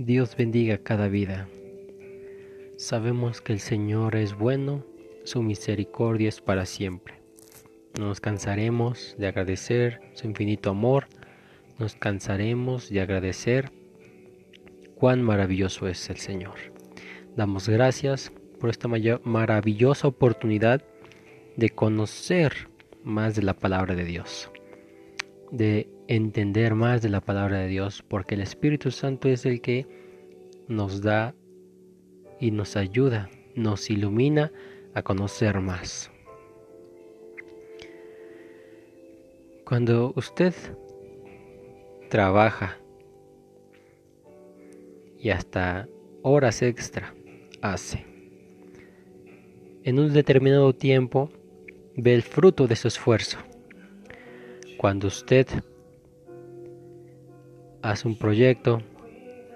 Dios 0.00 0.36
bendiga 0.36 0.78
cada 0.78 1.08
vida. 1.08 1.48
Sabemos 2.76 3.40
que 3.40 3.52
el 3.52 3.58
Señor 3.58 4.14
es 4.14 4.38
bueno, 4.38 4.86
su 5.24 5.42
misericordia 5.42 6.28
es 6.28 6.40
para 6.40 6.66
siempre. 6.66 7.14
No 7.98 8.06
nos 8.06 8.20
cansaremos 8.20 9.16
de 9.18 9.26
agradecer 9.26 10.00
su 10.14 10.28
infinito 10.28 10.70
amor, 10.70 11.08
nos 11.80 11.96
cansaremos 11.96 12.90
de 12.90 13.00
agradecer 13.00 13.72
cuán 14.94 15.20
maravilloso 15.20 15.88
es 15.88 16.08
el 16.10 16.18
Señor. 16.18 16.54
Damos 17.34 17.68
gracias 17.68 18.30
por 18.60 18.70
esta 18.70 18.86
maravillosa 19.24 20.06
oportunidad 20.06 20.80
de 21.56 21.70
conocer 21.70 22.68
más 23.02 23.34
de 23.34 23.42
la 23.42 23.54
palabra 23.54 23.96
de 23.96 24.04
Dios, 24.04 24.48
de 25.50 25.88
entender 26.08 26.74
más 26.74 27.02
de 27.02 27.10
la 27.10 27.20
palabra 27.20 27.58
de 27.58 27.68
Dios, 27.68 28.02
porque 28.02 28.34
el 28.34 28.40
Espíritu 28.40 28.90
Santo 28.90 29.28
es 29.28 29.44
el 29.44 29.60
que 29.60 29.86
nos 30.66 31.02
da 31.02 31.34
y 32.40 32.50
nos 32.50 32.76
ayuda, 32.76 33.28
nos 33.54 33.90
ilumina 33.90 34.50
a 34.94 35.02
conocer 35.02 35.60
más. 35.60 36.10
Cuando 39.64 40.14
usted 40.16 40.54
trabaja 42.08 42.78
y 45.18 45.28
hasta 45.28 45.86
horas 46.22 46.62
extra 46.62 47.14
hace, 47.60 48.06
en 49.84 49.98
un 49.98 50.14
determinado 50.14 50.74
tiempo 50.74 51.30
ve 51.96 52.14
el 52.14 52.22
fruto 52.22 52.66
de 52.66 52.76
su 52.76 52.88
esfuerzo. 52.88 53.38
Cuando 54.78 55.08
usted 55.08 55.46
hace 57.82 58.08
un 58.08 58.16
proyecto 58.18 58.82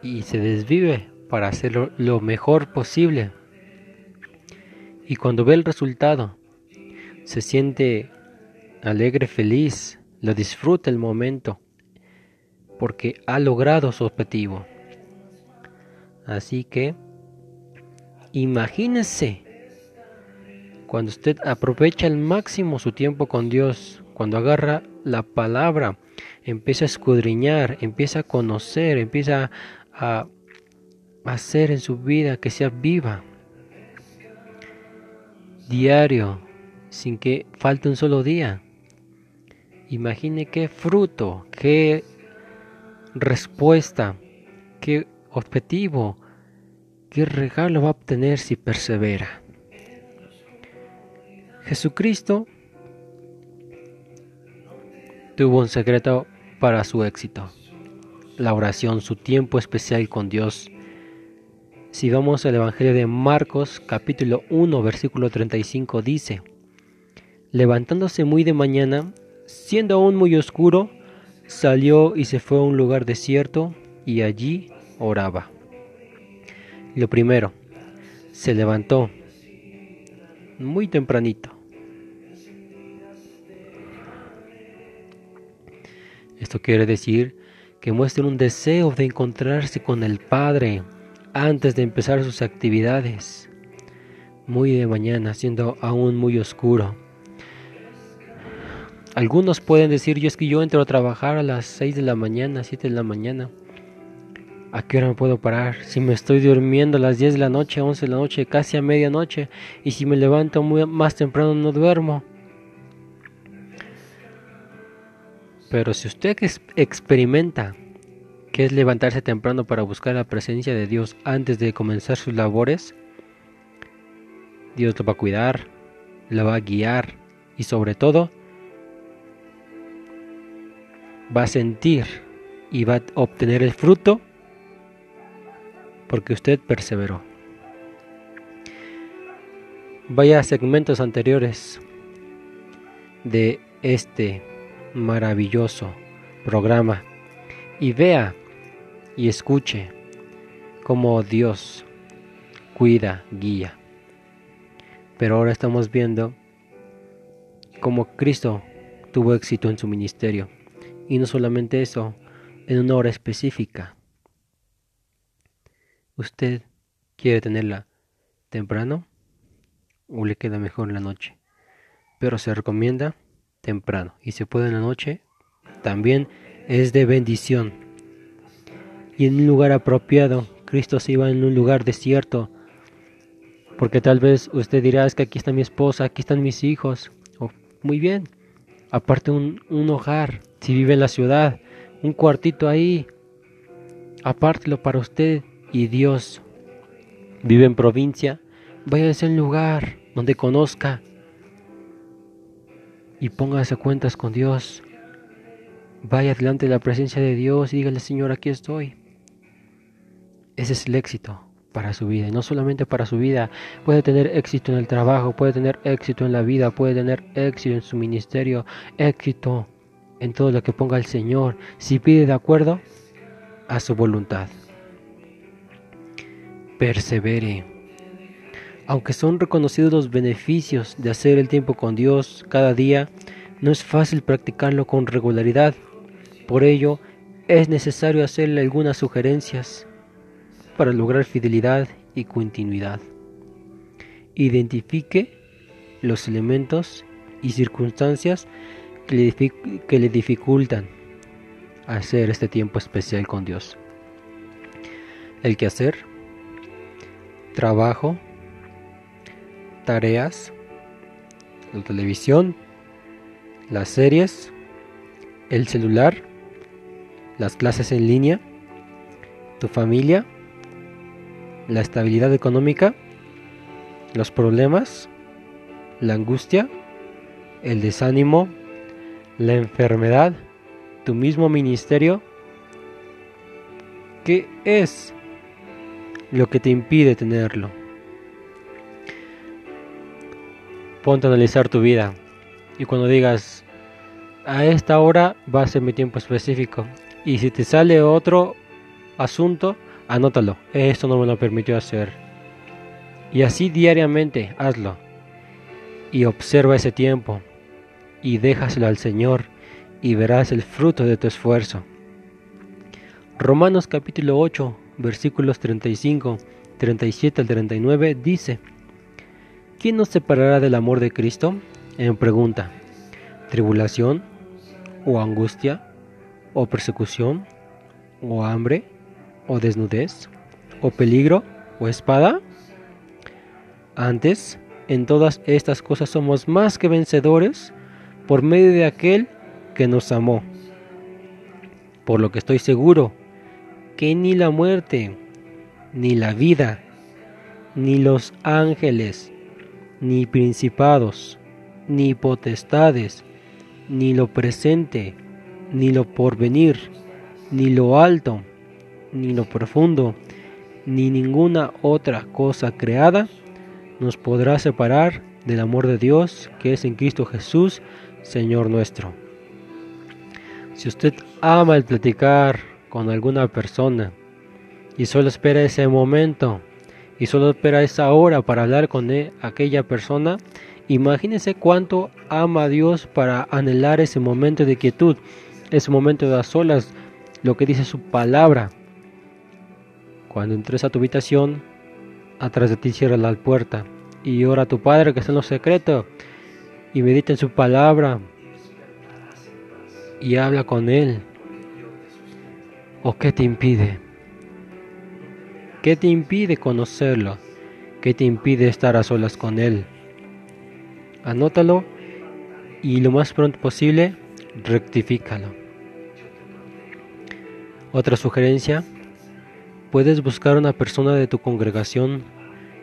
y 0.03 0.23
se 0.23 0.39
desvive 0.39 1.09
para 1.29 1.49
hacerlo 1.49 1.91
lo 1.97 2.21
mejor 2.21 2.73
posible. 2.73 3.33
Y 5.07 5.17
cuando 5.17 5.45
ve 5.45 5.55
el 5.55 5.65
resultado, 5.65 6.37
se 7.25 7.41
siente 7.41 8.11
alegre, 8.83 9.27
feliz, 9.27 10.01
lo 10.21 10.35
disfruta 10.35 10.91
el 10.91 10.99
momento, 10.99 11.61
porque 12.79 13.21
ha 13.27 13.39
logrado 13.39 13.93
su 13.93 14.05
objetivo. 14.05 14.67
Así 16.27 16.65
que, 16.65 16.95
imagínese 18.33 19.43
cuando 20.87 21.09
usted 21.09 21.39
aprovecha 21.43 22.07
al 22.07 22.19
máximo 22.19 22.79
su 22.79 22.93
tiempo 22.93 23.25
con 23.25 23.49
Dios, 23.49 24.05
cuando 24.13 24.37
agarra 24.37 24.83
la 25.05 25.23
palabra, 25.23 25.99
empieza 26.45 26.85
a 26.85 26.87
escudriñar, 26.87 27.79
empieza 27.81 28.21
a 28.21 28.23
conocer, 28.23 28.99
empieza 28.99 29.51
a 29.93 30.27
hacer 31.25 31.71
en 31.71 31.81
su 31.81 31.99
vida 31.99 32.37
que 32.37 32.51
sea 32.51 32.71
viva, 32.71 33.23
diario, 35.69 36.41
sin 36.91 37.19
que 37.19 37.47
falte 37.59 37.89
un 37.89 37.97
solo 37.97 38.23
día. 38.23 38.63
Imagine 39.89 40.47
qué 40.47 40.69
fruto, 40.69 41.47
qué 41.51 42.05
respuesta, 43.15 44.17
qué 44.81 45.07
objetivo, 45.31 46.17
qué 47.11 47.25
regalo 47.25 47.83
va 47.83 47.89
a 47.89 47.93
obtener 47.93 48.39
si 48.39 48.57
persevera. 48.57 49.43
Jesucristo 51.65 52.47
tuvo 55.43 55.59
un 55.59 55.69
secreto 55.69 56.29
para 56.61 56.85
su 56.85 57.03
éxito. 57.03 57.51
La 58.37 58.55
oración, 58.55 59.01
su 59.01 59.17
tiempo 59.17 59.59
especial 59.59 60.09
con 60.09 60.29
Dios. 60.29 60.71
Si 61.91 62.11
vamos 62.11 62.47
al 62.47 62.55
Evangelio 62.55 62.95
de 62.95 63.09
Marcos 63.09 63.81
capítulo 63.85 64.45
1 64.51 64.83
versículo 64.83 65.31
35 65.31 66.01
dice, 66.01 66.43
levantándose 67.51 68.25
muy 68.25 68.45
de 68.45 68.53
mañana, 68.53 69.13
siendo 69.47 69.97
aún 69.97 70.15
muy 70.15 70.37
oscuro, 70.37 70.91
salió 71.49 72.15
y 72.15 72.27
se 72.27 72.39
fue 72.39 72.59
a 72.59 72.63
un 72.63 72.77
lugar 72.77 73.05
desierto 73.05 73.75
y 74.07 74.23
allí 74.23 74.71
oraba. 75.01 75.51
Lo 76.95 77.09
primero, 77.09 77.53
se 78.31 78.55
levantó 78.55 79.11
muy 80.61 80.87
tempranito 80.87 81.62
Esto 86.43 86.61
quiere 86.61 86.87
decir 86.87 87.37
que 87.81 87.93
muestren 87.93 88.27
un 88.27 88.37
deseo 88.37 88.91
de 88.91 89.05
encontrarse 89.05 89.81
con 89.81 90.03
el 90.03 90.19
Padre 90.19 90.83
antes 91.35 91.77
de 91.77 91.83
empezar 91.83 92.25
sus 92.25 92.43
actividades. 92.43 93.49
Muy 94.49 94.73
de 94.73 94.89
mañana, 94.89 95.35
siendo 95.35 95.79
aún 95.81 96.17
muy 96.17 96.41
oscuro. 96.41 96.97
Algunos 99.15 99.61
pueden 99.61 99.89
decir, 99.89 100.19
yo 100.19 100.27
es 100.27 100.37
que 100.37 100.49
yo 100.49 100.65
entro 100.65 100.81
a 100.81 100.85
trabajar 100.85 101.37
a 101.37 101.45
las 101.45 101.65
6 101.67 101.95
de 101.95 102.03
la 102.03 102.17
mañana, 102.17 102.65
7 102.65 102.89
de 102.89 102.95
la 102.97 103.05
mañana. 103.05 103.49
¿A 104.73 104.83
qué 104.83 104.99
hora 104.99 105.07
me 105.07 105.15
puedo 105.15 105.41
parar? 105.41 105.77
Si 105.85 106.01
me 106.01 106.13
estoy 106.13 106.41
durmiendo 106.41 106.99
a 106.99 107.01
las 107.01 107.19
10 107.19 107.35
de 107.35 107.39
la 107.39 107.51
noche, 107.51 107.81
11 107.81 108.07
de 108.07 108.11
la 108.11 108.17
noche, 108.17 108.47
casi 108.47 108.77
a 108.77 108.83
medianoche, 108.83 109.49
y 109.85 109.93
si 109.93 110.07
me 110.07 110.17
levanto 110.17 110.61
muy, 110.65 110.87
más 110.87 111.15
temprano 111.15 111.55
no 111.55 111.71
duermo. 111.71 112.25
Pero 115.73 115.95
si 115.95 116.07
usted 116.07 116.37
experimenta 116.77 117.75
que 118.53 118.67
es 118.67 118.73
levantarse 118.73 119.23
temprano 119.23 119.65
para 119.65 119.81
buscar 119.81 120.15
la 120.15 120.25
presencia 120.25 120.75
de 120.75 120.87
Dios 120.87 121.17
antes 121.25 121.59
de 121.59 121.73
comenzar 121.73 122.19
sus 122.19 122.35
labores, 122.35 122.95
Dios 124.77 124.95
lo 124.99 125.07
va 125.07 125.13
a 125.13 125.17
cuidar, 125.17 125.69
lo 126.29 126.45
va 126.45 126.57
a 126.57 126.61
guiar 126.61 127.15
y 127.57 127.63
sobre 127.63 127.95
todo 127.95 128.31
va 131.35 131.45
a 131.45 131.47
sentir 131.47 132.05
y 132.71 132.85
va 132.85 132.97
a 132.97 133.03
obtener 133.15 133.63
el 133.63 133.73
fruto 133.73 134.21
porque 136.07 136.35
usted 136.35 136.61
perseveró. 136.61 137.23
Vaya 140.11 140.41
a 140.41 140.43
segmentos 140.43 141.01
anteriores 141.01 141.81
de 143.25 143.59
este 143.81 144.52
maravilloso 144.95 145.95
programa 146.45 147.05
y 147.81 147.93
vea 147.93 148.35
y 149.17 149.29
escuche 149.29 149.91
cómo 150.85 151.23
Dios 151.23 151.85
cuida, 152.75 153.25
guía. 153.31 153.79
Pero 155.19 155.37
ahora 155.37 155.53
estamos 155.53 155.91
viendo 155.91 156.35
cómo 157.81 158.17
Cristo 158.17 158.63
tuvo 159.13 159.35
éxito 159.35 159.71
en 159.71 159.79
su 159.79 159.87
ministerio. 159.87 160.49
Y 161.09 161.19
no 161.19 161.27
solamente 161.27 161.83
eso, 161.83 162.15
en 162.67 162.79
una 162.79 162.97
hora 162.97 163.11
específica. 163.11 163.97
¿Usted 166.17 166.63
quiere 167.17 167.41
tenerla 167.41 167.87
temprano 168.49 169.07
o 170.09 170.25
le 170.25 170.37
queda 170.37 170.59
mejor 170.59 170.89
en 170.89 170.95
la 170.95 171.01
noche? 171.01 171.37
Pero 172.19 172.39
se 172.39 172.55
recomienda 172.55 173.15
temprano 173.63 174.15
y 174.23 174.33
se 174.33 174.45
puede 174.45 174.67
en 174.67 174.75
la 174.75 174.81
noche, 174.81 175.21
también 175.83 176.29
es 176.69 176.93
de 176.93 177.07
bendición. 177.07 177.73
Y 179.17 179.27
en 179.27 179.37
un 179.37 179.47
lugar 179.47 179.73
apropiado, 179.73 180.47
Cristo 180.65 181.01
se 181.01 181.13
iba 181.13 181.31
en 181.31 181.45
un 181.45 181.55
lugar 181.55 181.85
desierto, 181.85 182.51
porque 183.79 184.01
tal 184.01 184.21
vez 184.21 184.51
usted 184.53 184.83
dirá, 184.83 185.07
es 185.07 185.15
que 185.15 185.23
aquí 185.23 185.39
está 185.39 185.53
mi 185.53 185.63
esposa, 185.63 186.05
aquí 186.05 186.21
están 186.21 186.43
mis 186.43 186.65
hijos. 186.65 187.11
muy 187.83 187.99
bien, 187.99 188.25
aparte 188.91 189.31
un, 189.31 189.61
un 189.71 189.89
hogar, 189.91 190.41
si 190.61 190.75
vive 190.75 190.95
en 190.95 191.01
la 191.01 191.09
ciudad, 191.09 191.61
un 192.03 192.13
cuartito 192.13 192.69
ahí, 192.69 193.07
apártelo 194.25 194.83
para 194.83 194.99
usted 194.99 195.43
y 195.73 195.87
Dios. 195.87 196.43
Vive 197.43 197.65
en 197.65 197.75
provincia, 197.75 198.41
váyase 198.87 199.27
a 199.27 199.29
un 199.29 199.37
lugar 199.37 199.97
donde 200.15 200.35
conozca 200.35 201.01
y 203.23 203.31
póngase 203.31 203.77
cuentas 203.77 204.17
con 204.17 204.33
Dios. 204.33 204.83
Vaya 206.03 206.35
delante 206.35 206.67
de 206.67 206.71
la 206.71 206.81
presencia 206.81 207.23
de 207.23 207.37
Dios 207.37 207.73
y 207.73 207.77
dígale, 207.77 208.01
Señor, 208.01 208.33
aquí 208.33 208.49
estoy. 208.49 208.97
Ese 210.57 210.73
es 210.73 210.89
el 210.89 210.97
éxito 210.97 211.41
para 211.71 211.93
su 211.93 212.09
vida. 212.09 212.27
Y 212.27 212.33
no 212.33 212.43
solamente 212.43 212.85
para 212.85 213.07
su 213.07 213.19
vida, 213.19 213.49
puede 213.85 214.03
tener 214.03 214.27
éxito 214.27 214.73
en 214.73 214.79
el 214.79 214.89
trabajo, 214.89 215.37
puede 215.37 215.53
tener 215.53 215.79
éxito 215.85 216.27
en 216.27 216.33
la 216.33 216.43
vida, 216.43 216.73
puede 216.73 216.95
tener 216.97 217.23
éxito 217.37 217.77
en 217.77 217.83
su 217.83 217.97
ministerio, 217.97 218.67
éxito 218.99 219.69
en 220.19 220.33
todo 220.33 220.51
lo 220.51 220.65
que 220.65 220.73
ponga 220.73 220.97
el 220.97 221.07
Señor, 221.07 221.57
si 221.79 222.01
pide 222.01 222.27
de 222.27 222.33
acuerdo 222.33 222.81
a 223.69 223.79
su 223.79 223.95
voluntad. 223.95 224.49
Persevere. 226.77 227.72
Aunque 228.87 229.13
son 229.13 229.39
reconocidos 229.39 229.93
los 229.93 230.11
beneficios 230.11 230.97
de 230.99 231.11
hacer 231.11 231.39
el 231.39 231.49
tiempo 231.49 231.75
con 231.75 231.95
Dios 231.95 232.45
cada 232.49 232.75
día, 232.75 233.09
no 233.61 233.71
es 233.71 233.85
fácil 233.85 234.23
practicarlo 234.23 234.87
con 234.87 235.07
regularidad. 235.07 235.75
Por 236.47 236.65
ello, 236.65 236.99
es 237.49 237.69
necesario 237.69 238.25
hacerle 238.25 238.61
algunas 238.61 238.97
sugerencias. 238.97 239.87
para 240.77 240.91
lograr 240.91 241.25
fidelidad 241.25 241.87
y 242.15 242.25
continuidad. 242.25 242.99
Identifique 244.35 245.39
los 246.01 246.27
elementos 246.29 247.05
y 247.43 247.51
circunstancias 247.51 248.47
que 249.07 249.35
le, 249.99 250.09
dificultan 250.09 250.89
hacer 251.87 252.31
este 252.31 252.49
tiempo 252.49 252.79
especial 252.79 253.27
con 253.27 253.45
Dios. 253.45 253.77
El 255.43 255.59
que 255.59 255.67
hacer, 255.67 255.97
trabajo, 257.55 258.17
tareas, 259.85 260.53
la 261.73 261.83
televisión, 261.83 262.55
las 263.71 263.89
series, 263.89 264.53
el 265.51 265.69
celular, 265.69 266.17
las 267.39 267.57
clases 267.57 267.93
en 267.93 268.07
línea, 268.07 268.41
tu 269.59 269.69
familia, 269.69 270.25
la 271.69 271.81
estabilidad 271.81 272.33
económica, 272.33 272.95
los 274.15 274.31
problemas, 274.31 275.09
la 276.01 276.15
angustia, 276.15 276.69
el 277.63 277.81
desánimo, 277.81 278.49
la 279.39 279.55
enfermedad, 279.55 280.35
tu 281.05 281.15
mismo 281.15 281.49
ministerio. 281.49 282.23
¿Qué 284.25 284.47
es 284.65 285.15
lo 286.31 286.49
que 286.49 286.61
te 286.61 286.71
impide 286.71 287.17
tenerlo? 287.17 287.82
Ponte 291.03 291.27
a 291.27 291.31
analizar 291.31 291.69
tu 291.69 291.81
vida 291.81 292.15
y 292.79 292.85
cuando 292.85 293.07
digas, 293.07 293.65
a 294.45 294.65
esta 294.65 294.99
hora 294.99 295.37
va 295.53 295.63
a 295.63 295.67
ser 295.67 295.83
mi 295.83 295.93
tiempo 295.93 296.19
específico. 296.19 296.87
Y 297.25 297.39
si 297.39 297.51
te 297.51 297.65
sale 297.65 298.03
otro 298.03 298.57
asunto, 299.19 299.77
anótalo. 300.09 300.57
Esto 300.73 301.09
no 301.09 301.19
me 301.19 301.27
lo 301.27 301.39
permitió 301.39 301.77
hacer. 301.77 302.13
Y 303.33 303.43
así 303.43 303.69
diariamente 303.69 304.55
hazlo. 304.59 304.97
Y 306.11 306.25
observa 306.25 306.77
ese 306.77 306.93
tiempo. 306.93 307.41
Y 308.23 308.39
déjaselo 308.39 308.87
al 308.87 308.97
Señor. 308.97 309.45
Y 310.03 310.15
verás 310.17 310.51
el 310.51 310.63
fruto 310.63 311.05
de 311.05 311.17
tu 311.17 311.29
esfuerzo. 311.29 311.85
Romanos 313.39 313.87
capítulo 313.87 314.39
8, 314.39 314.77
versículos 314.99 315.59
35, 315.59 316.39
37 316.79 317.41
al 317.41 317.47
39 317.47 318.17
dice, 318.23 318.59
¿quién 319.83 319.97
nos 319.97 320.11
separará 320.11 320.61
del 320.61 320.77
amor 320.77 321.01
de 321.01 321.11
Cristo? 321.11 321.57
En 321.99 322.17
pregunta, 322.17 322.71
tribulación, 323.51 324.23
o 325.05 325.21
angustia, 325.21 325.83
o 326.55 326.67
persecución, 326.67 327.45
o 328.23 328.45
hambre, 328.45 328.85
o 329.49 329.59
desnudez, 329.59 330.29
o 330.83 330.93
peligro, 330.93 331.43
o 331.81 331.89
espada? 331.89 332.41
Antes, 333.97 334.57
en 334.87 335.05
todas 335.05 335.41
estas 335.47 335.83
cosas 335.83 336.11
somos 336.11 336.47
más 336.47 336.79
que 336.79 336.87
vencedores 336.87 337.73
por 338.29 338.43
medio 338.43 338.71
de 338.71 338.85
aquel 338.85 339.29
que 339.75 339.89
nos 339.89 340.13
amó. 340.13 340.45
Por 342.05 342.21
lo 342.21 342.31
que 342.31 342.39
estoy 342.39 342.61
seguro 342.61 343.13
que 343.97 344.15
ni 344.15 344.35
la 344.35 344.51
muerte, 344.51 345.17
ni 345.93 346.15
la 346.15 346.35
vida, 346.35 346.79
ni 347.75 347.99
los 347.99 348.33
ángeles, 348.45 349.32
ni 350.03 350.27
principados, 350.27 351.39
ni 351.89 352.15
potestades, 352.15 353.25
ni 353.89 354.13
lo 354.13 354.27
presente, 354.27 355.15
ni 355.73 355.93
lo 355.93 356.05
porvenir, 356.05 356.91
ni 357.53 357.71
lo 357.71 358.01
alto, 358.01 358.43
ni 359.13 359.33
lo 359.33 359.45
profundo, 359.45 360.15
ni 360.87 361.09
ninguna 361.09 361.73
otra 361.83 362.27
cosa 362.33 362.73
creada 362.73 363.29
nos 364.01 364.17
podrá 364.17 364.59
separar 364.59 365.23
del 365.47 365.61
amor 365.61 365.87
de 365.87 365.99
Dios 365.99 366.51
que 366.59 366.73
es 366.73 366.85
en 366.85 366.97
Cristo 366.97 367.25
Jesús, 367.25 367.81
Señor 368.23 368.69
nuestro. 368.69 369.13
Si 370.75 370.89
usted 370.89 371.15
ama 371.41 371.77
el 371.77 371.85
platicar 371.85 372.59
con 372.89 373.09
alguna 373.09 373.47
persona 373.47 374.13
y 374.99 375.07
solo 375.07 375.29
espera 375.29 375.63
ese 375.63 375.87
momento 375.87 376.61
y 377.23 377.27
solo 377.27 377.51
espera 377.51 377.85
esa 377.85 378.13
hora 378.13 378.43
para 378.43 378.65
hablar 378.65 378.89
con 378.89 379.09
e, 379.13 379.33
aquella 379.43 379.85
persona, 379.85 380.39
Imagínese 380.89 381.55
cuánto 381.55 382.11
ama 382.29 382.65
a 382.65 382.69
Dios 382.69 383.07
para 383.07 383.47
anhelar 383.53 384.01
ese 384.01 384.19
momento 384.19 384.65
de 384.65 384.75
quietud, 384.75 385.17
ese 385.71 385.93
momento 385.93 386.29
de 386.29 386.37
las 386.37 386.49
solas, 386.49 386.93
lo 387.45 387.57
que 387.57 387.65
dice 387.65 387.85
su 387.85 388.01
palabra. 388.01 388.71
Cuando 390.27 390.57
entres 390.57 390.83
a 390.83 390.91
tu 390.91 390.99
habitación, 390.99 391.63
atrás 392.41 392.71
de 392.71 392.77
ti 392.77 392.91
cierra 392.91 393.17
la 393.17 393.33
puerta 393.35 393.85
y 394.25 394.45
ora 394.45 394.63
a 394.63 394.67
tu 394.67 394.81
Padre 394.81 395.15
que 395.15 395.21
está 395.21 395.31
en 395.31 395.37
lo 395.37 395.43
secreto 395.43 396.07
y 396.93 397.03
medita 397.03 397.33
en 397.33 397.39
su 397.39 397.51
palabra 397.51 398.19
y 400.21 400.35
habla 400.35 400.65
con 400.65 400.89
Él. 400.89 401.21
¿O 403.05 403.17
qué 403.17 403.31
te 403.31 403.45
impide? 403.45 404.12
¿Qué 405.83 405.97
te 405.97 406.07
impide 406.07 406.57
conocerlo? 406.57 407.39
¿Qué 408.01 408.15
te 408.15 408.25
impide 408.25 408.69
estar 408.69 408.97
a 408.97 409.03
solas 409.03 409.37
con 409.37 409.59
Él? 409.59 409.85
anótalo 411.25 411.85
y 412.83 413.01
lo 413.01 413.11
más 413.11 413.33
pronto 413.33 413.59
posible 413.61 414.17
rectifícalo. 414.65 415.49
Otra 417.93 418.17
sugerencia, 418.17 418.85
puedes 419.91 420.23
buscar 420.23 420.57
una 420.57 420.73
persona 420.73 421.15
de 421.15 421.27
tu 421.27 421.39
congregación 421.39 422.23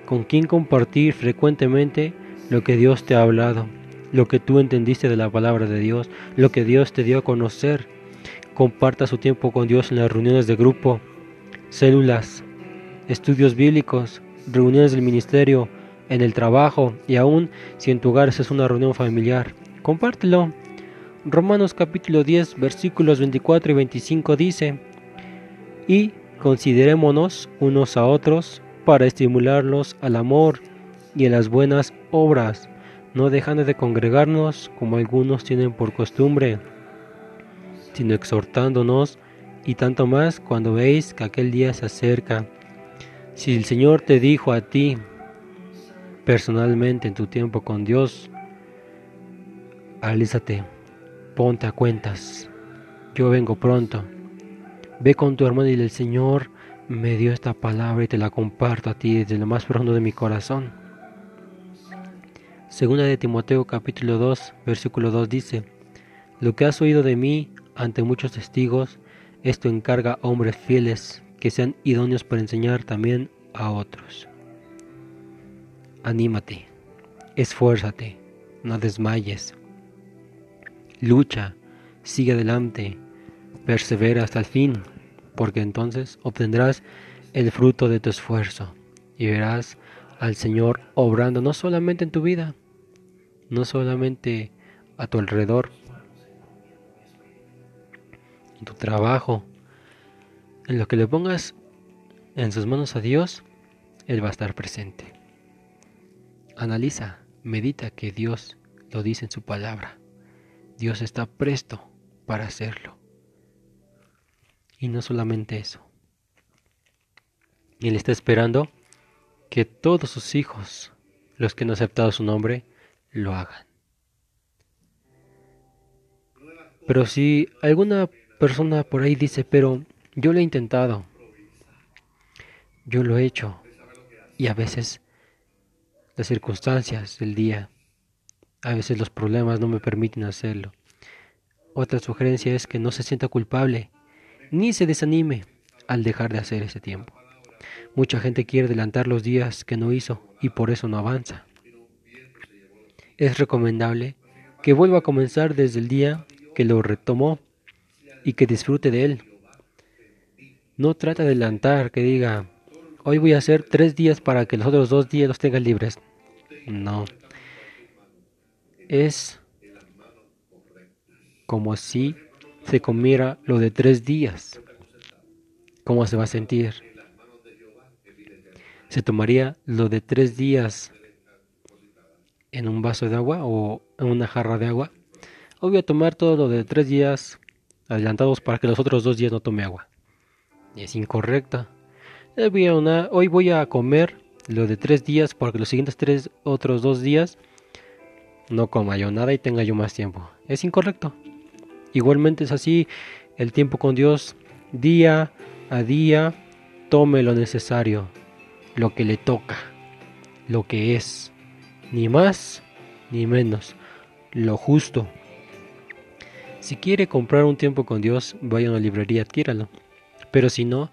con 0.06 0.24
quien 0.24 0.46
compartir 0.46 1.14
frecuentemente 1.14 2.14
lo 2.50 2.64
que 2.64 2.78
Dios 2.78 3.04
te 3.04 3.16
ha 3.16 3.22
hablado, 3.22 3.68
lo 4.12 4.28
que 4.28 4.40
tú 4.40 4.60
entendiste 4.60 5.10
de 5.10 5.18
la 5.18 5.30
palabra 5.30 5.66
de 5.66 5.80
Dios, 5.80 6.10
lo 6.36 6.52
que 6.52 6.64
Dios 6.64 6.94
te 6.94 7.04
dio 7.04 7.20
a 7.20 7.24
conocer. 7.24 7.88
Comparta 8.54 9.08
su 9.08 9.18
tiempo 9.18 9.52
con 9.52 9.68
Dios 9.68 9.92
en 9.92 9.98
las 9.98 10.12
reuniones 10.12 10.48
de 10.48 10.56
grupo, 10.56 11.00
células, 11.70 12.44
estudios 13.10 13.56
bíblicos, 13.56 14.22
reuniones 14.50 14.92
del 14.92 15.02
ministerio, 15.02 15.68
en 16.10 16.22
el 16.22 16.34
trabajo 16.34 16.94
y 17.08 17.16
aún 17.16 17.50
si 17.78 17.92
en 17.92 18.00
tu 18.00 18.10
hogar 18.10 18.30
es 18.30 18.52
una 18.52 18.68
reunión 18.68 18.94
familiar. 18.94 19.54
Compártelo. 19.82 20.54
Romanos 21.26 21.74
capítulo 21.74 22.24
10 22.24 22.56
versículos 22.60 23.20
24 23.20 23.72
y 23.72 23.76
25 23.76 24.36
dice, 24.36 24.80
y 25.88 26.12
considerémonos 26.40 27.50
unos 27.60 27.98
a 27.98 28.06
otros 28.06 28.62
para 28.86 29.06
estimularlos 29.06 29.98
al 30.02 30.16
amor 30.16 30.62
y 31.16 31.26
a 31.26 31.30
las 31.30 31.50
buenas 31.50 31.94
obras, 32.12 32.70
no 33.14 33.30
dejando 33.30 33.66
de 33.66 33.76
congregarnos 33.76 34.72
como 34.80 34.98
algunos 34.98 35.44
tienen 35.44 35.74
por 35.74 35.94
costumbre, 35.94 36.60
sino 37.94 38.14
exhortándonos 38.14 39.18
y 39.66 39.76
tanto 39.76 40.08
más 40.08 40.40
cuando 40.40 40.74
veis 40.74 41.14
que 41.14 41.24
aquel 41.24 41.52
día 41.52 41.74
se 41.74 41.88
acerca. 41.88 42.46
Si 43.40 43.56
el 43.56 43.64
Señor 43.64 44.02
te 44.02 44.20
dijo 44.20 44.52
a 44.52 44.60
ti, 44.60 44.98
personalmente 46.26 47.08
en 47.08 47.14
tu 47.14 47.26
tiempo 47.28 47.62
con 47.62 47.86
Dios, 47.86 48.30
alízate, 50.02 50.66
ponte 51.38 51.66
a 51.66 51.72
cuentas. 51.72 52.50
Yo 53.16 53.30
vengo 53.30 53.56
pronto. 53.56 54.04
Ve 55.00 55.16
con 55.16 55.38
tu 55.38 55.46
hermano 55.46 55.70
y 55.70 55.76
el 55.76 55.90
Señor 55.90 56.52
me 56.90 57.16
dio 57.16 57.32
esta 57.32 57.54
palabra 57.54 58.04
y 58.04 58.10
te 58.10 58.18
la 58.18 58.30
comparto 58.30 58.90
a 58.90 58.96
ti 58.96 59.20
desde 59.20 59.38
lo 59.38 59.46
más 59.46 59.64
profundo 59.64 59.94
de 59.94 60.02
mi 60.02 60.12
corazón. 60.12 60.74
Segunda 62.68 63.06
de 63.06 63.16
Timoteo 63.16 63.64
capítulo 63.64 64.18
2, 64.18 64.54
versículo 64.66 65.12
2 65.12 65.30
dice, 65.30 65.64
Lo 66.42 66.58
que 66.58 66.66
has 66.66 66.82
oído 66.82 67.04
de 67.04 67.16
mí 67.16 67.54
ante 67.74 68.04
muchos 68.04 68.34
testigos, 68.34 69.00
esto 69.44 69.70
encarga 69.70 70.20
a 70.22 70.28
hombres 70.28 70.58
fieles 70.58 71.24
que 71.40 71.52
sean 71.52 71.76
idóneos 71.84 72.24
para 72.24 72.42
enseñar 72.42 72.84
también 72.84 73.30
a 73.54 73.72
otros 73.72 74.30
anímate, 76.04 76.66
esfuérzate, 77.36 78.18
no 78.64 78.78
desmayes. 78.78 79.54
Lucha, 81.02 81.56
sigue 82.04 82.34
adelante, 82.34 82.98
persevera 83.66 84.24
hasta 84.24 84.40
el 84.40 84.46
fin, 84.46 84.74
porque 85.36 85.62
entonces 85.62 86.20
obtendrás 86.24 86.84
el 87.34 87.52
fruto 87.52 87.88
de 87.88 88.00
tu 88.00 88.10
esfuerzo 88.10 88.74
y 89.18 89.28
verás 89.28 89.78
al 90.20 90.36
Señor 90.36 90.82
obrando 90.96 91.42
no 91.42 91.54
solamente 91.54 92.04
en 92.04 92.12
tu 92.12 92.22
vida, 92.22 92.56
no 93.50 93.66
solamente 93.66 94.52
a 94.98 95.08
tu 95.08 95.20
alrededor, 95.20 95.72
en 98.60 98.66
tu 98.66 98.74
trabajo, 98.74 99.44
en 100.70 100.78
lo 100.78 100.88
que 100.88 100.96
le 100.96 101.08
pongas 101.08 101.56
en 102.36 102.52
sus 102.52 102.68
manos 102.68 102.96
a 102.96 103.02
Dios, 103.02 103.44
Él 104.06 104.24
va 104.24 104.28
a 104.28 104.32
estar 104.32 104.54
presente. 104.54 105.14
Analiza, 106.56 107.26
medita 107.42 107.90
que 107.90 108.12
Dios 108.12 108.56
lo 108.92 109.02
dice 109.02 109.26
en 109.26 109.32
su 109.32 109.42
palabra. 109.42 109.98
Dios 110.78 111.02
está 111.02 111.26
presto 111.26 111.90
para 112.28 112.46
hacerlo. 112.46 113.00
Y 114.78 114.90
no 114.90 115.02
solamente 115.02 115.58
eso. 115.58 115.90
Él 117.80 117.96
está 117.96 118.12
esperando 118.12 118.70
que 119.50 119.66
todos 119.66 120.12
sus 120.12 120.36
hijos, 120.36 120.94
los 121.38 121.56
que 121.56 121.66
no 121.66 121.72
han 121.72 121.78
aceptado 121.78 122.12
su 122.12 122.24
nombre, 122.24 122.64
lo 123.10 123.34
hagan. 123.34 123.66
Pero 126.86 127.08
si 127.08 127.50
alguna 127.64 128.08
persona 128.40 128.84
por 128.84 129.02
ahí 129.02 129.16
dice, 129.16 129.44
pero 129.44 129.84
yo 130.20 130.34
lo 130.34 130.40
he 130.40 130.44
intentado, 130.44 131.06
yo 132.86 133.04
lo 133.04 133.18
he 133.18 133.24
hecho, 133.24 133.62
y 134.38 134.48
a 134.48 134.54
veces 134.54 135.00
las 136.18 136.28
circunstancias 136.28 137.20
del 137.20 137.36
día, 137.36 137.70
a 138.62 138.74
veces 138.74 139.00
los 139.00 139.10
problemas 139.10 139.62
no 139.62 139.70
me 139.70 139.80
permiten 139.80 140.26
hacerlo. 140.26 140.74
Otra 141.74 142.00
sugerencia 142.00 142.54
es 142.54 142.68
que 142.68 142.80
no 142.80 142.92
se 142.92 143.04
sienta 143.04 143.30
culpable, 143.30 143.92
ni 144.52 144.74
se 144.74 144.86
desanime 144.86 145.46
al 145.88 146.04
dejar 146.04 146.34
de 146.34 146.40
hacer 146.40 146.64
ese 146.64 146.82
tiempo. 146.82 147.14
Mucha 147.96 148.20
gente 148.20 148.46
quiere 148.46 148.68
adelantar 148.68 149.08
los 149.08 149.24
días 149.24 149.64
que 149.64 149.78
no 149.78 149.94
hizo 149.94 150.22
y 150.42 150.50
por 150.50 150.70
eso 150.70 150.90
no 150.90 150.98
avanza. 150.98 151.46
Es 153.18 153.38
recomendable 153.38 154.18
que 154.62 154.74
vuelva 154.74 154.98
a 154.98 155.02
comenzar 155.02 155.56
desde 155.56 155.80
el 155.80 155.88
día 155.88 156.26
que 156.56 156.66
lo 156.66 156.82
retomó 156.82 157.40
y 158.26 158.34
que 158.34 158.48
disfrute 158.48 158.92
de 158.92 159.06
él. 159.06 159.29
No 160.80 160.94
trata 160.94 161.24
de 161.24 161.32
adelantar, 161.32 161.92
que 161.92 162.02
diga, 162.02 162.50
hoy 163.04 163.18
voy 163.18 163.34
a 163.34 163.40
hacer 163.40 163.64
tres 163.64 163.98
días 163.98 164.22
para 164.22 164.46
que 164.46 164.56
los 164.56 164.66
otros 164.66 164.88
dos 164.88 165.10
días 165.10 165.28
los 165.28 165.38
tenga 165.38 165.60
libres. 165.60 166.00
No. 166.68 167.04
Es 168.88 169.42
como 171.46 171.76
si 171.76 172.16
se 172.64 172.80
comiera 172.80 173.40
lo 173.44 173.60
de 173.60 173.72
tres 173.72 174.06
días. 174.06 174.62
¿Cómo 175.84 176.08
se 176.08 176.16
va 176.16 176.24
a 176.24 176.28
sentir? 176.28 176.76
¿Se 178.88 179.04
tomaría 179.04 179.58
lo 179.66 179.90
de 179.90 180.00
tres 180.00 180.38
días 180.38 180.94
en 182.54 182.70
un 182.70 182.82
vaso 182.82 183.10
de 183.10 183.18
agua 183.18 183.40
o 183.44 183.82
en 183.98 184.08
una 184.08 184.28
jarra 184.28 184.58
de 184.58 184.68
agua? 184.68 184.94
Hoy 185.60 185.72
voy 185.72 185.80
a 185.80 185.86
tomar 185.86 186.16
todo 186.16 186.38
lo 186.38 186.48
de 186.48 186.64
tres 186.64 186.88
días 186.88 187.38
adelantados 187.90 188.40
para 188.40 188.60
que 188.60 188.68
los 188.68 188.80
otros 188.80 189.04
dos 189.04 189.18
días 189.18 189.34
no 189.34 189.42
tome 189.42 189.64
agua. 189.64 189.89
Es 190.76 190.96
incorrecta. 190.96 191.68
Hoy 193.12 193.28
voy 193.28 193.50
a 193.50 193.66
comer 193.66 194.16
lo 194.48 194.66
de 194.68 194.78
tres 194.78 195.04
días 195.04 195.34
para 195.34 195.52
que 195.52 195.60
los 195.60 195.70
siguientes 195.70 195.98
tres 195.98 196.30
otros 196.44 196.82
dos 196.82 197.02
días 197.02 197.38
no 198.50 198.68
coma 198.68 198.98
yo 198.98 199.12
nada 199.12 199.34
y 199.34 199.38
tenga 199.38 199.64
yo 199.64 199.76
más 199.76 199.94
tiempo. 199.94 200.30
Es 200.48 200.64
incorrecto. 200.64 201.14
Igualmente 201.94 202.44
es 202.44 202.52
así 202.52 202.88
el 203.38 203.52
tiempo 203.52 203.78
con 203.78 203.96
Dios 203.96 204.36
día 204.72 205.32
a 205.70 205.84
día. 205.84 206.34
Tome 206.90 207.22
lo 207.22 207.36
necesario, 207.36 208.08
lo 208.76 208.96
que 208.96 209.06
le 209.06 209.18
toca, 209.18 209.58
lo 210.48 210.66
que 210.66 210.96
es, 210.96 211.32
ni 211.92 212.10
más 212.10 212.64
ni 213.12 213.28
menos, 213.28 213.76
lo 214.32 214.58
justo. 214.58 215.08
Si 216.62 216.78
quiere 216.78 217.08
comprar 217.08 217.44
un 217.44 217.58
tiempo 217.58 217.86
con 217.86 218.02
Dios, 218.02 218.36
vaya 218.42 218.70
a 218.70 218.72
una 218.72 218.80
librería, 218.80 219.22
adquíralo. 219.22 219.70
Pero 220.32 220.50
si 220.50 220.66
no, 220.66 220.92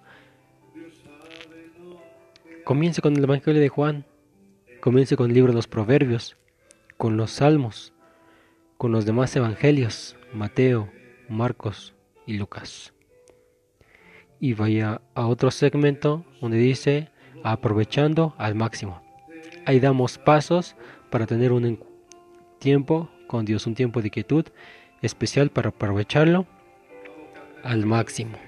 comience 2.64 3.00
con 3.00 3.16
el 3.16 3.24
Evangelio 3.24 3.60
de 3.60 3.68
Juan, 3.68 4.04
comience 4.80 5.16
con 5.16 5.28
el 5.30 5.34
libro 5.34 5.52
de 5.52 5.56
los 5.56 5.68
Proverbios, 5.68 6.36
con 6.96 7.16
los 7.16 7.30
Salmos, 7.30 7.92
con 8.78 8.92
los 8.92 9.04
demás 9.04 9.34
Evangelios, 9.36 10.16
Mateo, 10.32 10.90
Marcos 11.28 11.94
y 12.26 12.34
Lucas. 12.34 12.92
Y 14.40 14.54
vaya 14.54 15.00
a 15.14 15.26
otro 15.26 15.50
segmento 15.50 16.24
donde 16.40 16.58
dice 16.58 17.10
aprovechando 17.42 18.34
al 18.38 18.54
máximo. 18.54 19.02
Ahí 19.64 19.80
damos 19.80 20.18
pasos 20.18 20.76
para 21.10 21.26
tener 21.26 21.52
un 21.52 21.82
tiempo 22.58 23.10
con 23.26 23.44
Dios, 23.44 23.66
un 23.66 23.74
tiempo 23.74 24.02
de 24.02 24.10
quietud 24.10 24.46
especial 25.02 25.50
para 25.50 25.70
aprovecharlo 25.70 26.46
al 27.62 27.86
máximo. 27.86 28.38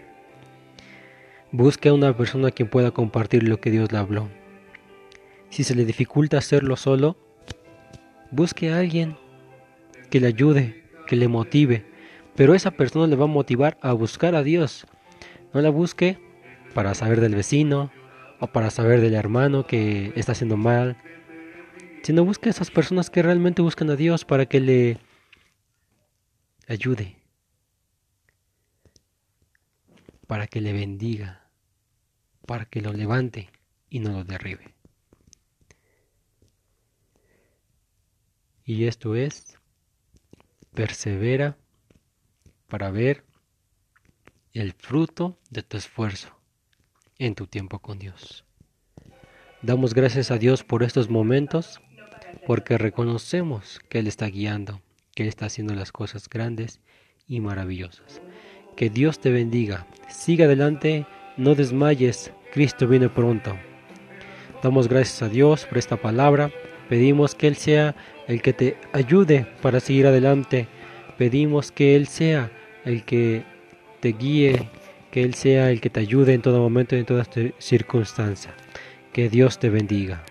Busque 1.50 1.88
a 1.88 1.94
una 1.94 2.14
persona 2.16 2.50
quien 2.50 2.68
pueda 2.68 2.90
compartir 2.90 3.42
lo 3.42 3.58
que 3.58 3.70
Dios 3.70 3.90
le 3.90 3.98
habló. 3.98 4.28
Si 5.50 5.64
se 5.64 5.74
le 5.74 5.86
dificulta 5.86 6.38
hacerlo 6.38 6.76
solo, 6.76 7.16
busque 8.30 8.70
a 8.70 8.78
alguien 8.78 9.16
que 10.10 10.20
le 10.20 10.26
ayude, 10.26 10.84
que 11.06 11.16
le 11.16 11.28
motive, 11.28 11.86
pero 12.36 12.54
esa 12.54 12.70
persona 12.70 13.06
le 13.06 13.16
va 13.16 13.24
a 13.24 13.28
motivar 13.28 13.78
a 13.80 13.92
buscar 13.92 14.34
a 14.34 14.42
Dios. 14.42 14.86
No 15.54 15.62
la 15.62 15.70
busque 15.70 16.18
para 16.74 16.94
saber 16.94 17.20
del 17.20 17.34
vecino 17.34 17.90
o 18.40 18.48
para 18.48 18.70
saber 18.70 19.00
del 19.00 19.14
hermano 19.14 19.66
que 19.66 20.12
está 20.16 20.32
haciendo 20.32 20.58
mal, 20.58 20.98
sino 22.02 22.24
busque 22.24 22.48
a 22.48 22.52
esas 22.52 22.70
personas 22.70 23.10
que 23.10 23.22
realmente 23.22 23.62
buscan 23.62 23.90
a 23.90 23.96
Dios 23.96 24.24
para 24.24 24.46
que 24.46 24.60
le 24.60 24.98
ayude, 26.68 27.16
para 30.26 30.46
que 30.46 30.60
le 30.60 30.72
bendiga, 30.72 31.37
para 32.48 32.64
que 32.64 32.80
lo 32.80 32.94
levante 32.94 33.50
y 33.90 33.98
no 34.00 34.10
lo 34.10 34.24
derribe. 34.24 34.74
Y 38.64 38.86
esto 38.86 39.14
es 39.14 39.58
persevera 40.72 41.58
para 42.66 42.90
ver 42.90 43.22
el 44.54 44.72
fruto 44.72 45.38
de 45.50 45.62
tu 45.62 45.76
esfuerzo 45.76 46.34
en 47.18 47.34
tu 47.34 47.46
tiempo 47.46 47.80
con 47.80 47.98
Dios. 47.98 48.46
Damos 49.60 49.92
gracias 49.92 50.30
a 50.30 50.38
Dios 50.38 50.64
por 50.64 50.82
estos 50.82 51.10
momentos 51.10 51.82
porque 52.46 52.78
reconocemos 52.78 53.78
que 53.90 53.98
Él 53.98 54.06
está 54.06 54.24
guiando, 54.26 54.80
que 55.14 55.24
Él 55.24 55.28
está 55.28 55.46
haciendo 55.46 55.74
las 55.74 55.92
cosas 55.92 56.30
grandes 56.30 56.80
y 57.26 57.40
maravillosas. 57.40 58.22
Que 58.74 58.88
Dios 58.88 59.20
te 59.20 59.30
bendiga. 59.30 59.86
Siga 60.08 60.46
adelante, 60.46 61.06
no 61.38 61.54
desmayes. 61.54 62.30
Cristo 62.52 62.86
viene 62.86 63.08
pronto. 63.08 63.56
Damos 64.62 64.88
gracias 64.88 65.22
a 65.22 65.28
Dios 65.28 65.64
por 65.64 65.78
esta 65.78 65.96
palabra. 65.96 66.50
Pedimos 66.88 67.34
que 67.34 67.48
Él 67.48 67.56
sea 67.56 67.94
el 68.26 68.42
que 68.42 68.52
te 68.52 68.76
ayude 68.92 69.46
para 69.62 69.80
seguir 69.80 70.06
adelante. 70.06 70.68
Pedimos 71.16 71.72
que 71.72 71.96
Él 71.96 72.06
sea 72.08 72.50
el 72.84 73.04
que 73.04 73.44
te 74.00 74.12
guíe, 74.12 74.68
que 75.10 75.22
Él 75.22 75.34
sea 75.34 75.70
el 75.70 75.80
que 75.80 75.90
te 75.90 76.00
ayude 76.00 76.34
en 76.34 76.42
todo 76.42 76.58
momento 76.58 76.96
y 76.96 77.00
en 77.00 77.06
toda 77.06 77.24
circunstancia. 77.58 78.52
Que 79.12 79.28
Dios 79.28 79.58
te 79.58 79.70
bendiga. 79.70 80.24